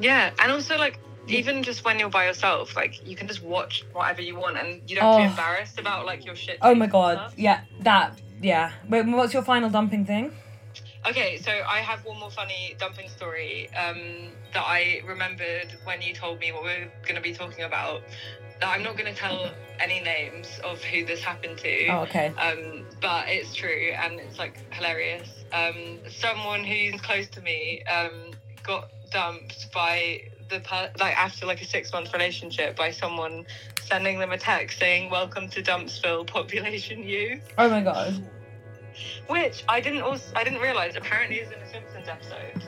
[0.00, 0.98] Yeah, and also like
[1.30, 4.82] even just when you're by yourself, like you can just watch whatever you want, and
[4.88, 5.24] you don't have to Oh.
[5.26, 6.58] be embarrassed about like your shit.
[6.62, 8.72] Oh my god, yeah, that, yeah.
[8.88, 10.32] Wait, what's your final dumping thing?
[11.06, 16.12] Okay, so I have one more funny dumping story um, that I remembered when you
[16.12, 18.02] told me what we are going to be talking about.
[18.62, 19.50] I'm not going to tell
[19.82, 21.86] any names of who this happened to.
[21.88, 22.26] Oh, okay.
[22.36, 25.30] um, but it's true and it's like hilarious.
[25.54, 31.62] Um, someone who's close to me um, got dumped by the per- like after like
[31.62, 33.46] a six month relationship by someone
[33.84, 38.22] sending them a text saying "Welcome to Dumpsville, population you," Oh my god.
[39.28, 42.62] which I didn't also I didn't realize apparently is in a Simpsons episode.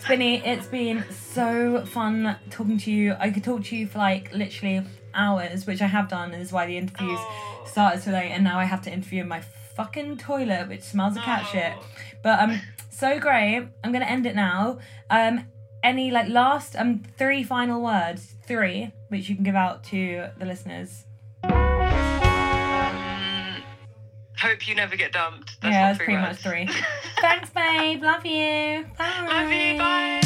[0.00, 3.16] Spinny, it's been so fun talking to you.
[3.18, 4.82] I could talk to you for like literally
[5.14, 7.64] hours, which I have done, is why the interviews Oh.
[7.66, 9.40] started so late, and now I have to interview in my
[9.76, 11.72] fucking toilet, which smells of cat shit.
[11.74, 11.84] Oh.
[12.22, 13.66] But um, So great.
[13.82, 14.78] I'm gonna end it now.
[15.10, 15.46] Um,
[15.84, 20.46] any like last um three final words, three, which you can give out to the
[20.46, 21.04] listeners.
[24.36, 25.60] Hope you never get dumped.
[25.60, 26.44] That's yeah, not that's three pretty words.
[26.44, 26.68] much three.
[27.20, 28.02] Thanks, babe.
[28.02, 28.84] Love you.
[28.98, 29.26] Bye.
[29.28, 29.78] Love you.
[29.78, 30.20] Bye.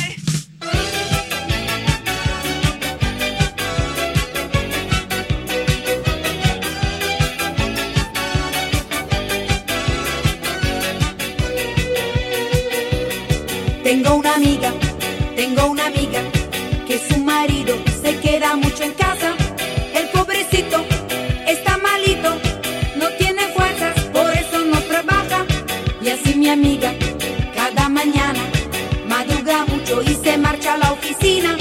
[13.83, 14.73] Tengo una amiga,
[15.39, 16.21] tengo una amiga
[16.85, 19.37] que su marido se queda mucho en casa.
[19.95, 20.85] El pobrecito
[21.47, 22.31] está malito,
[22.97, 25.47] no tiene fuerzas, por eso no trabaja.
[26.03, 26.93] Y así mi amiga
[27.55, 28.43] cada mañana
[29.07, 31.57] madruga mucho y se marcha a la oficina.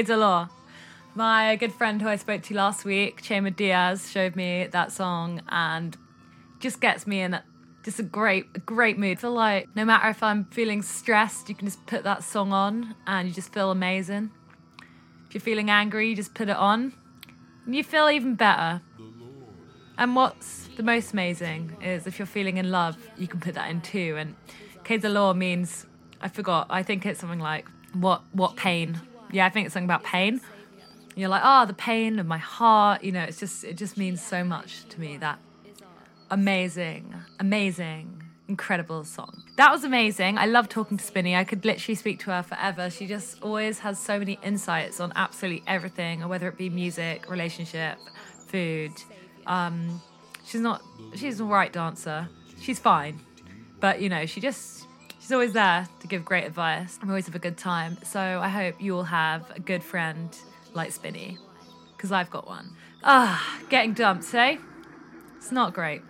[0.00, 0.48] Que Dolor.
[1.14, 5.42] My good friend who I spoke to last week, Chema Diaz, showed me that song
[5.50, 5.94] and
[6.58, 7.38] just gets me in
[7.84, 9.18] just a great, great mood.
[9.18, 12.50] I feel like no matter if I'm feeling stressed, you can just put that song
[12.50, 14.30] on and you just feel amazing.
[15.26, 16.94] If you're feeling angry, you just put it on
[17.66, 18.80] and you feel even better.
[19.98, 23.68] And what's the most amazing is if you're feeling in love, you can put that
[23.70, 24.16] in too.
[24.18, 24.34] And
[24.82, 25.84] Que Dolor means,
[26.22, 28.98] I forgot, I think it's something like, what what pain?
[29.32, 30.40] Yeah, I think it's something about pain.
[31.16, 33.04] You're like, oh, the pain of my heart.
[33.04, 35.38] You know, it's just, it just means so much to me that
[36.30, 39.42] amazing, amazing, incredible song.
[39.56, 40.38] That was amazing.
[40.38, 41.34] I love talking to Spinny.
[41.36, 42.90] I could literally speak to her forever.
[42.90, 47.98] She just always has so many insights on absolutely everything, whether it be music, relationship,
[48.46, 48.92] food.
[49.46, 50.00] Um,
[50.44, 50.82] she's not.
[51.14, 52.28] She's a right dancer.
[52.60, 53.20] She's fine,
[53.80, 54.86] but you know, she just.
[55.30, 56.98] She's always there to give great advice.
[57.00, 57.98] We always have a good time.
[58.02, 60.36] So I hope you all have a good friend
[60.72, 61.38] like Spinny,
[61.96, 62.74] because I've got one.
[63.04, 64.56] Ah, getting dumped, eh?
[65.36, 66.02] It's not great.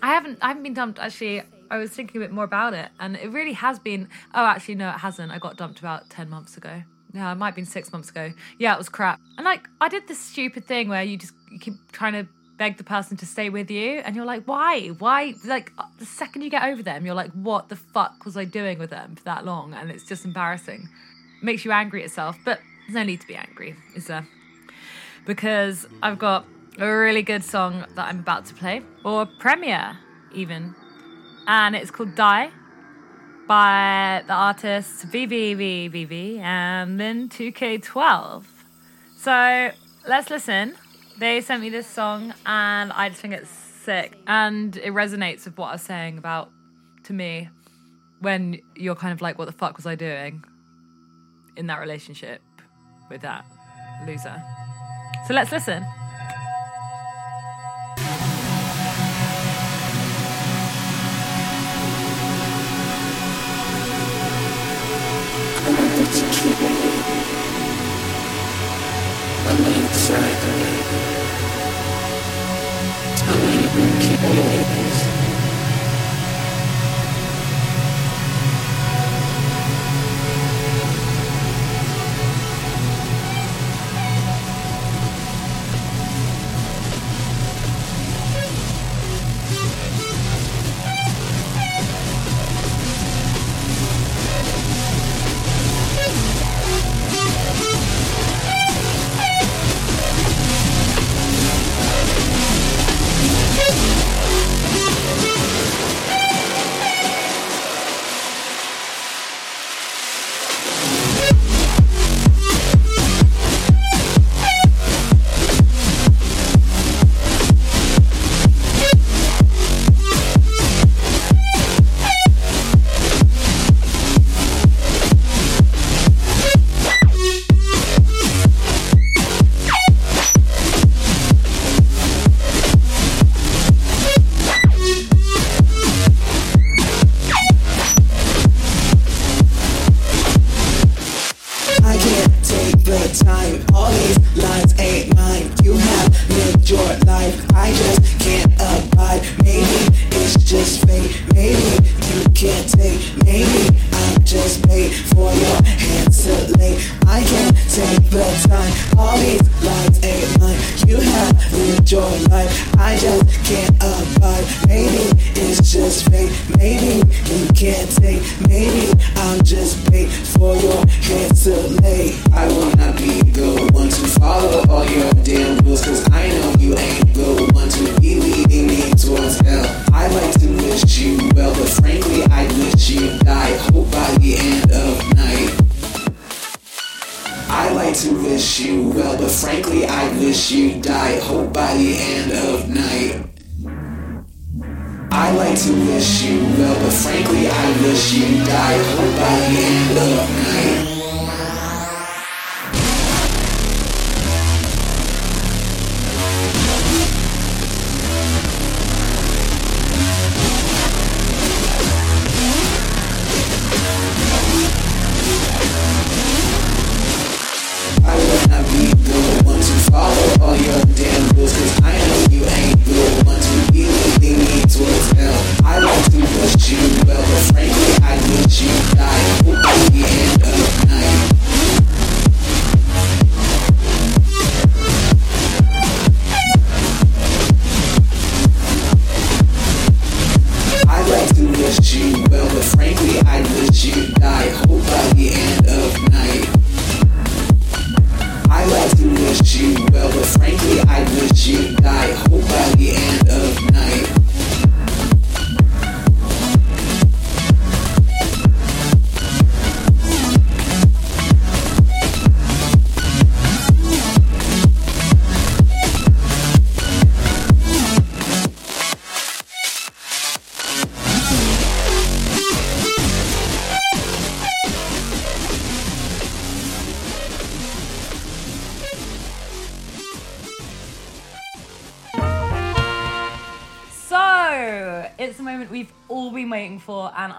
[0.00, 1.42] I haven't I haven't been dumped actually.
[1.68, 4.76] I was thinking a bit more about it and it really has been oh actually
[4.76, 5.32] no it hasn't.
[5.32, 6.84] I got dumped about 10 months ago.
[7.12, 8.32] Yeah, it might have been six months ago.
[8.56, 9.18] Yeah, it was crap.
[9.36, 12.28] And like, I did this stupid thing where you just you keep trying to
[12.58, 14.88] beg the person to stay with you, and you're like, why?
[14.88, 15.34] Why?
[15.44, 18.44] Like, uh, the second you get over them, you're like, what the fuck was I
[18.44, 19.74] doing with them for that long?
[19.74, 20.88] And it's just embarrassing.
[21.42, 24.26] makes you angry at yourself, but there's no need to be angry, is there?
[25.24, 26.44] Because I've got
[26.78, 29.98] a really good song that I'm about to play, or premiere
[30.34, 30.74] even,
[31.46, 32.50] and it's called Die
[33.46, 38.44] by the artists VVVVV and then 2K12.
[39.16, 39.70] So
[40.08, 40.74] let's listen.
[41.18, 45.56] They sent me this song and I just think it's sick and it resonates with
[45.56, 46.50] what I was saying about
[47.04, 47.48] to me
[48.20, 50.44] when you're kind of like, what the fuck was I doing
[51.56, 52.40] in that relationship
[53.10, 53.44] with that
[54.06, 54.42] loser?
[55.26, 55.84] So let's listen.
[70.14, 70.52] I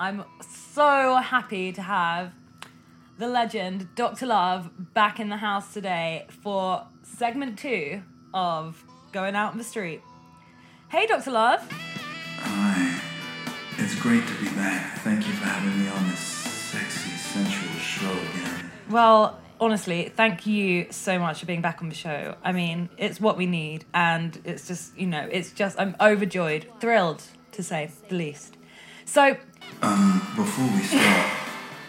[0.04, 2.34] I'm so happy to have
[3.18, 4.26] the legend Dr.
[4.26, 8.84] Love back in the house today for segment two of
[9.14, 10.02] Going Out in the Street.
[10.90, 11.32] Hey, Dr.
[11.32, 11.66] Love.
[11.72, 13.00] Hi.
[13.78, 14.98] It's great to be back.
[14.98, 18.72] Thank you for having me on this sexy, sensual show again.
[18.90, 22.36] Well, honestly, thank you so much for being back on the show.
[22.44, 26.68] I mean, it's what we need, and it's just, you know, it's just, I'm overjoyed,
[26.82, 27.24] thrilled
[27.54, 28.58] to say the least.
[29.06, 29.38] So,
[29.84, 31.30] Um, before we start,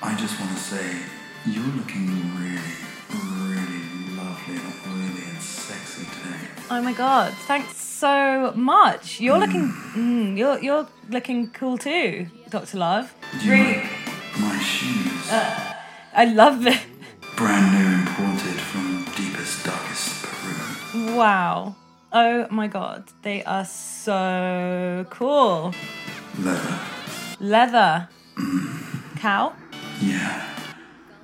[0.02, 0.96] I just want to say
[1.46, 2.74] you're looking really,
[3.12, 6.48] really lovely, and really and sexy today.
[6.70, 9.20] oh my god, thanks so much.
[9.20, 13.14] You're looking, mm, you're you're looking cool too, Doctor Love.
[13.40, 15.30] Do you Really, like my shoes?
[16.16, 16.80] I love it.
[17.36, 21.14] Brand new imported from deepest, darkest Peru.
[21.16, 21.76] Wow.
[22.12, 25.72] Oh my god, they are so cool.
[26.40, 26.80] Leather.
[27.44, 28.08] Leather.
[29.16, 29.52] Cow.
[30.00, 30.56] Yeah.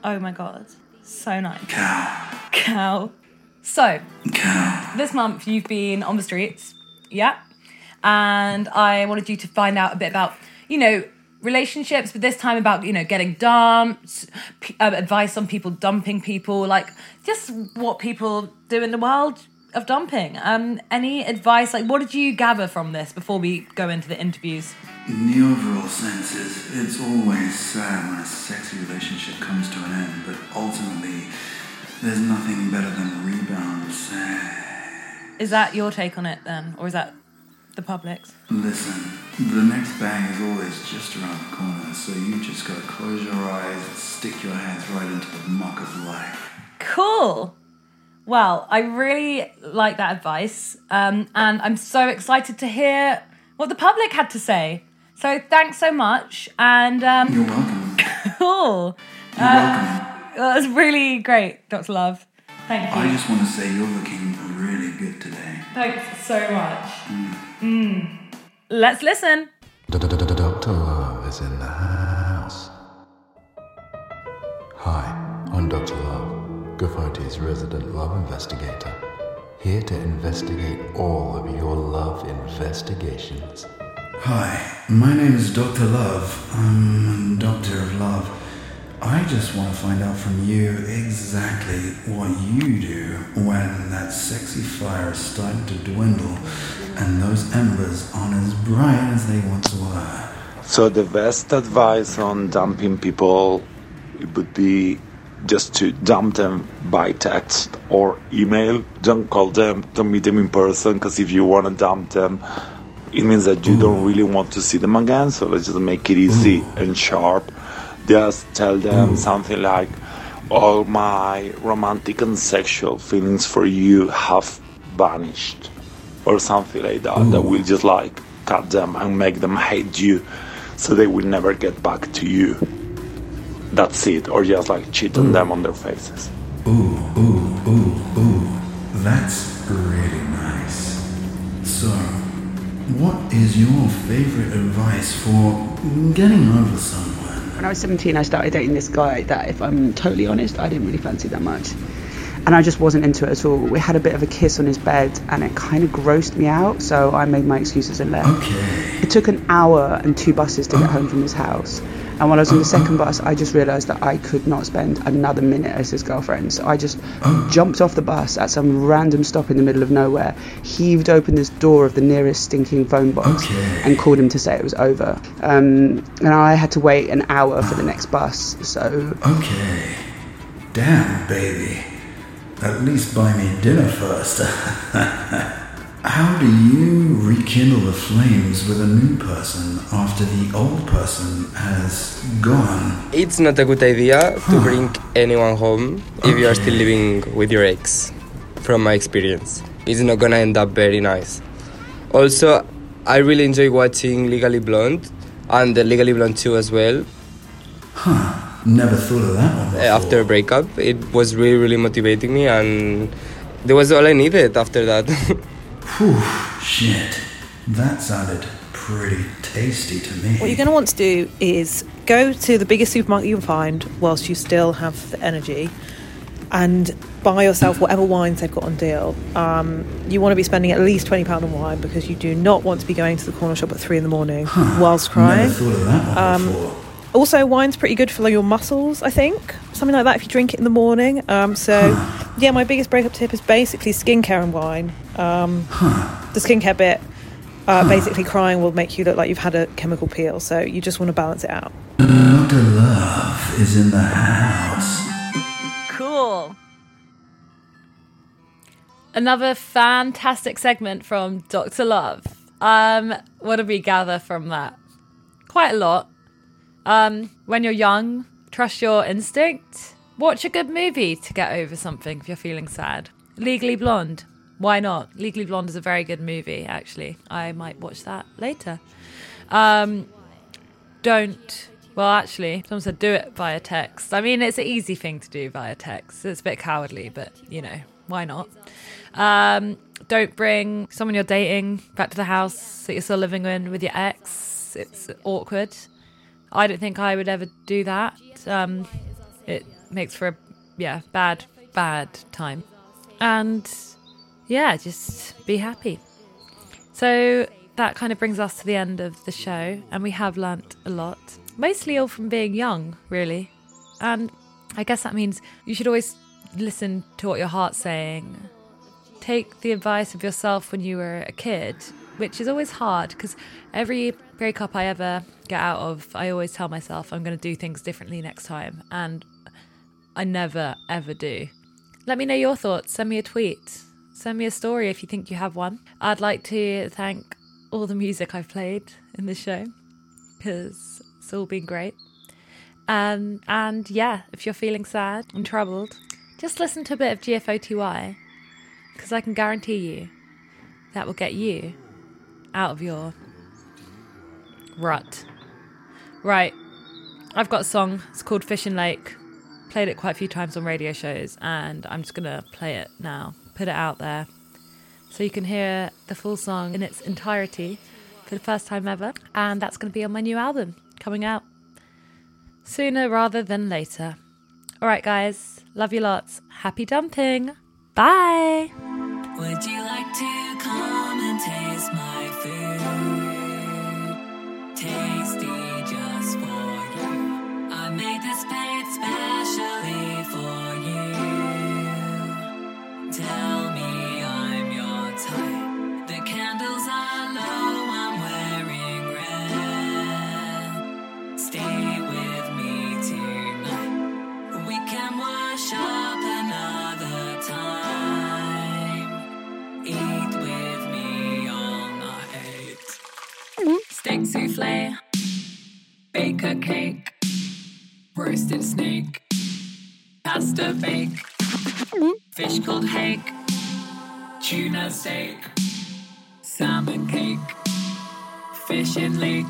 [0.04, 0.66] Oh my god,
[1.02, 1.64] so nice.
[1.66, 2.40] Cow.
[2.52, 3.10] Cow.
[3.62, 4.00] So,
[4.34, 4.92] Cow.
[4.98, 6.74] this month you've been on the streets,
[7.10, 7.38] yeah,
[8.04, 10.34] and I wanted you to find out a bit about,
[10.68, 11.04] you know,
[11.40, 14.26] relationships, but this time about, you know, getting dumped,
[14.60, 16.90] p- uh, advice on people dumping people, like
[17.24, 20.36] just what people do in the world of dumping.
[20.42, 21.72] Um, any advice?
[21.72, 24.74] Like, what did you gather from this before we go into the interviews?
[25.11, 29.90] In the overall sense is it's always sad when a sexy relationship comes to an
[29.90, 31.26] end, but ultimately
[32.00, 34.54] there's nothing better than rebound sex.
[35.40, 37.12] Is that your take on it then, or is that
[37.74, 38.32] the public's?
[38.50, 43.24] Listen, the next bang is always just around the corner, so you just gotta close
[43.24, 46.52] your eyes and stick your hands right into the muck of life.
[46.78, 47.56] Cool.
[48.26, 53.24] Well, I really like that advice, um, and I'm so excited to hear
[53.56, 54.84] what the public had to say.
[55.20, 57.96] So thanks so much, and um, You're welcome.
[58.38, 58.96] cool.
[59.36, 60.36] You're welcome.
[60.36, 61.92] That was really great, Dr.
[61.92, 62.26] Love.
[62.68, 63.02] Thank you.
[63.02, 65.60] I just want to say you're looking really good today.
[65.74, 66.86] Thanks so much.
[67.60, 68.16] Mm.
[68.70, 69.50] Let's listen.
[69.90, 70.72] Dr.
[70.72, 72.70] Love is in the house.
[74.76, 75.96] Hi, I'm Dr.
[75.96, 78.94] Love, GFOTY's resident love investigator,
[79.60, 83.66] here to investigate all of your love investigations.
[84.24, 85.86] Hi, my name is Dr.
[85.86, 86.52] Love.
[86.52, 88.28] I'm doctor of love.
[89.00, 94.60] I just want to find out from you exactly what you do when that sexy
[94.60, 96.36] fire is starting to dwindle
[96.98, 100.28] and those embers aren't as bright as they once were.
[100.64, 103.62] So the best advice on dumping people
[104.20, 105.00] it would be
[105.46, 108.84] just to dump them by text or email.
[109.00, 112.44] Don't call them, don't meet them in person, because if you want to dump them,
[113.12, 115.30] it means that you don't really want to see them again.
[115.30, 117.50] So let's just make it easy and sharp.
[118.06, 119.16] Just tell them mm.
[119.16, 119.88] something like,
[120.50, 124.61] all my romantic and sexual feelings for you have
[124.96, 125.70] vanished
[126.24, 127.48] or something like that that mm.
[127.48, 130.24] will just like cut them and make them hate you
[130.76, 132.54] so they will never get back to you
[133.72, 135.32] that's it or just like cheat on mm.
[135.32, 136.28] them on their faces
[136.66, 136.70] Ooh,
[137.16, 138.61] ooh, ooh, ooh.
[139.02, 139.59] That's
[143.01, 145.53] what is your favorite advice for
[146.12, 147.57] getting over someone?
[147.57, 150.68] When I was 17, I started dating this guy that, if I'm totally honest, I
[150.68, 151.72] didn't really fancy that much.
[152.46, 153.57] And I just wasn't into it at all.
[153.57, 156.36] We had a bit of a kiss on his bed and it kind of grossed
[156.36, 158.28] me out, so I made my excuses and left.
[158.28, 158.98] Okay.
[159.03, 161.80] It took an hour and two buses to get home from his house.
[162.20, 164.66] And while I was on the second bus, I just realised that I could not
[164.66, 166.52] spend another minute as his girlfriend.
[166.52, 166.98] So I just
[167.50, 171.34] jumped off the bus at some random stop in the middle of nowhere, heaved open
[171.34, 173.82] this door of the nearest stinking phone box, Okay.
[173.84, 175.18] and called him to say it was over.
[175.42, 178.56] Um, and I had to wait an hour for the next bus.
[178.68, 179.94] So Okay.
[180.74, 181.82] Damn, baby.
[182.62, 184.42] At least buy me dinner first.
[186.03, 192.24] How do you rekindle the flames with a new person after the old person has
[192.40, 193.11] gone?
[193.12, 197.53] It's not a good idea to bring anyone home if you are still living with
[197.53, 198.14] your ex,
[198.62, 199.62] from my experience.
[199.84, 201.42] It's not gonna end up very nice.
[202.14, 202.66] Also,
[203.07, 205.11] I really enjoy watching Legally Blonde
[205.51, 207.05] and the Legally Blonde 2 as well.
[207.92, 208.46] Huh.
[208.64, 209.66] Never thought of that one.
[209.66, 209.80] Before.
[209.80, 213.14] Eh, after a breakup, it was really, really motivating me, and
[213.66, 215.05] that was all I needed after that.
[216.01, 216.18] Whew,
[216.62, 217.20] shit.
[217.68, 220.38] That sounded pretty tasty to me.
[220.38, 223.44] What you're going to want to do is go to the biggest supermarket you can
[223.44, 225.68] find whilst you still have the energy
[226.51, 226.90] and
[227.22, 229.14] buy yourself whatever wines they've got on deal.
[229.36, 232.64] Um, you want to be spending at least £20 on wine because you do not
[232.64, 234.46] want to be going to the corner shop at three in the morning
[234.78, 235.48] whilst crying.
[235.51, 236.76] Never thought of that one Um, before.
[237.12, 239.55] Also, wine's pretty good for your muscles, I think.
[239.74, 241.22] Something like that if you drink it in the morning.
[241.28, 241.88] Um, so,
[242.38, 244.92] yeah, my biggest breakup tip is basically skincare and wine.
[245.20, 245.66] Um,
[246.32, 247.00] The skincare bit,
[247.66, 250.40] uh, basically, crying will make you look like you've had a chemical peel.
[250.40, 251.72] So, you just want to balance it out.
[251.98, 252.62] Dr.
[252.62, 255.06] Love is in the house.
[255.90, 256.56] Cool.
[259.12, 261.84] Another fantastic segment from Dr.
[261.84, 262.24] Love.
[262.60, 264.78] Um, what did we gather from that?
[265.48, 266.08] Quite a lot.
[266.86, 269.94] Um, when you're young, trust your instinct.
[270.18, 273.10] Watch a good movie to get over something if you're feeling sad.
[273.36, 274.24] Legally Blonde.
[274.61, 275.16] Why not?
[275.16, 277.16] Legally Blonde is a very good movie, actually.
[277.30, 278.78] I might watch that later.
[279.48, 280.06] Um,
[281.00, 281.70] don't.
[281.94, 284.12] Well, actually, someone said do it via text.
[284.12, 286.26] I mean, it's an easy thing to do via text.
[286.26, 288.50] It's a bit cowardly, but you know, why not?
[289.14, 293.70] Um, don't bring someone you're dating back to the house that you're still living in
[293.70, 294.76] with your ex.
[294.76, 295.74] It's awkward.
[296.52, 298.20] I don't think I would ever do that.
[298.46, 298.86] Um,
[299.46, 300.36] it makes for a
[300.76, 302.62] yeah bad bad time,
[303.20, 303.66] and
[304.51, 306.01] yeah, just be happy.
[306.92, 307.46] So
[307.76, 310.74] that kind of brings us to the end of the show, and we have learnt
[310.84, 311.18] a lot,
[311.57, 313.51] mostly all from being young, really.
[314.01, 314.32] And
[314.76, 316.16] I guess that means you should always
[316.57, 318.36] listen to what your heart's saying.
[319.20, 321.76] Take the advice of yourself when you were a kid,
[322.16, 323.36] which is always hard because
[323.72, 327.55] every breakup I ever get out of, I always tell myself I'm going to do
[327.55, 328.82] things differently next time.
[328.90, 329.24] And
[330.16, 331.46] I never, ever do.
[332.07, 332.94] Let me know your thoughts.
[332.94, 333.82] Send me a tweet.
[334.20, 335.78] Send me a story if you think you have one.
[335.98, 337.38] I'd like to thank
[337.70, 339.64] all the music I've played in this show
[340.36, 341.94] because it's all been great.
[342.86, 345.96] Um, and yeah, if you're feeling sad and troubled,
[346.36, 348.14] just listen to a bit of GFOTY
[348.92, 350.10] because I can guarantee you
[350.92, 351.72] that will get you
[352.52, 353.14] out of your
[354.76, 355.24] rut.
[356.22, 356.52] Right,
[357.34, 358.02] I've got a song.
[358.10, 359.16] It's called Fishing Lake.
[359.70, 362.90] Played it quite a few times on radio shows, and I'm just gonna play it
[362.98, 363.32] now.
[363.61, 364.26] Put it out there
[365.11, 367.76] so you can hear the full song in its entirety
[368.24, 369.12] for the first time ever.
[369.34, 371.42] And that's gonna be on my new album coming out
[372.64, 374.16] sooner rather than later.
[374.80, 376.40] All right, guys, love you lots.
[376.48, 377.50] Happy dumping.
[377.94, 378.72] Bye.
[416.12, 417.14] Bake a cake,
[418.14, 419.22] roasted snake,
[420.22, 421.16] pasta bake,
[422.30, 423.32] fish called hake,
[424.42, 425.38] tuna steak,
[426.42, 427.38] salmon cake,
[428.66, 429.46] fish in lake.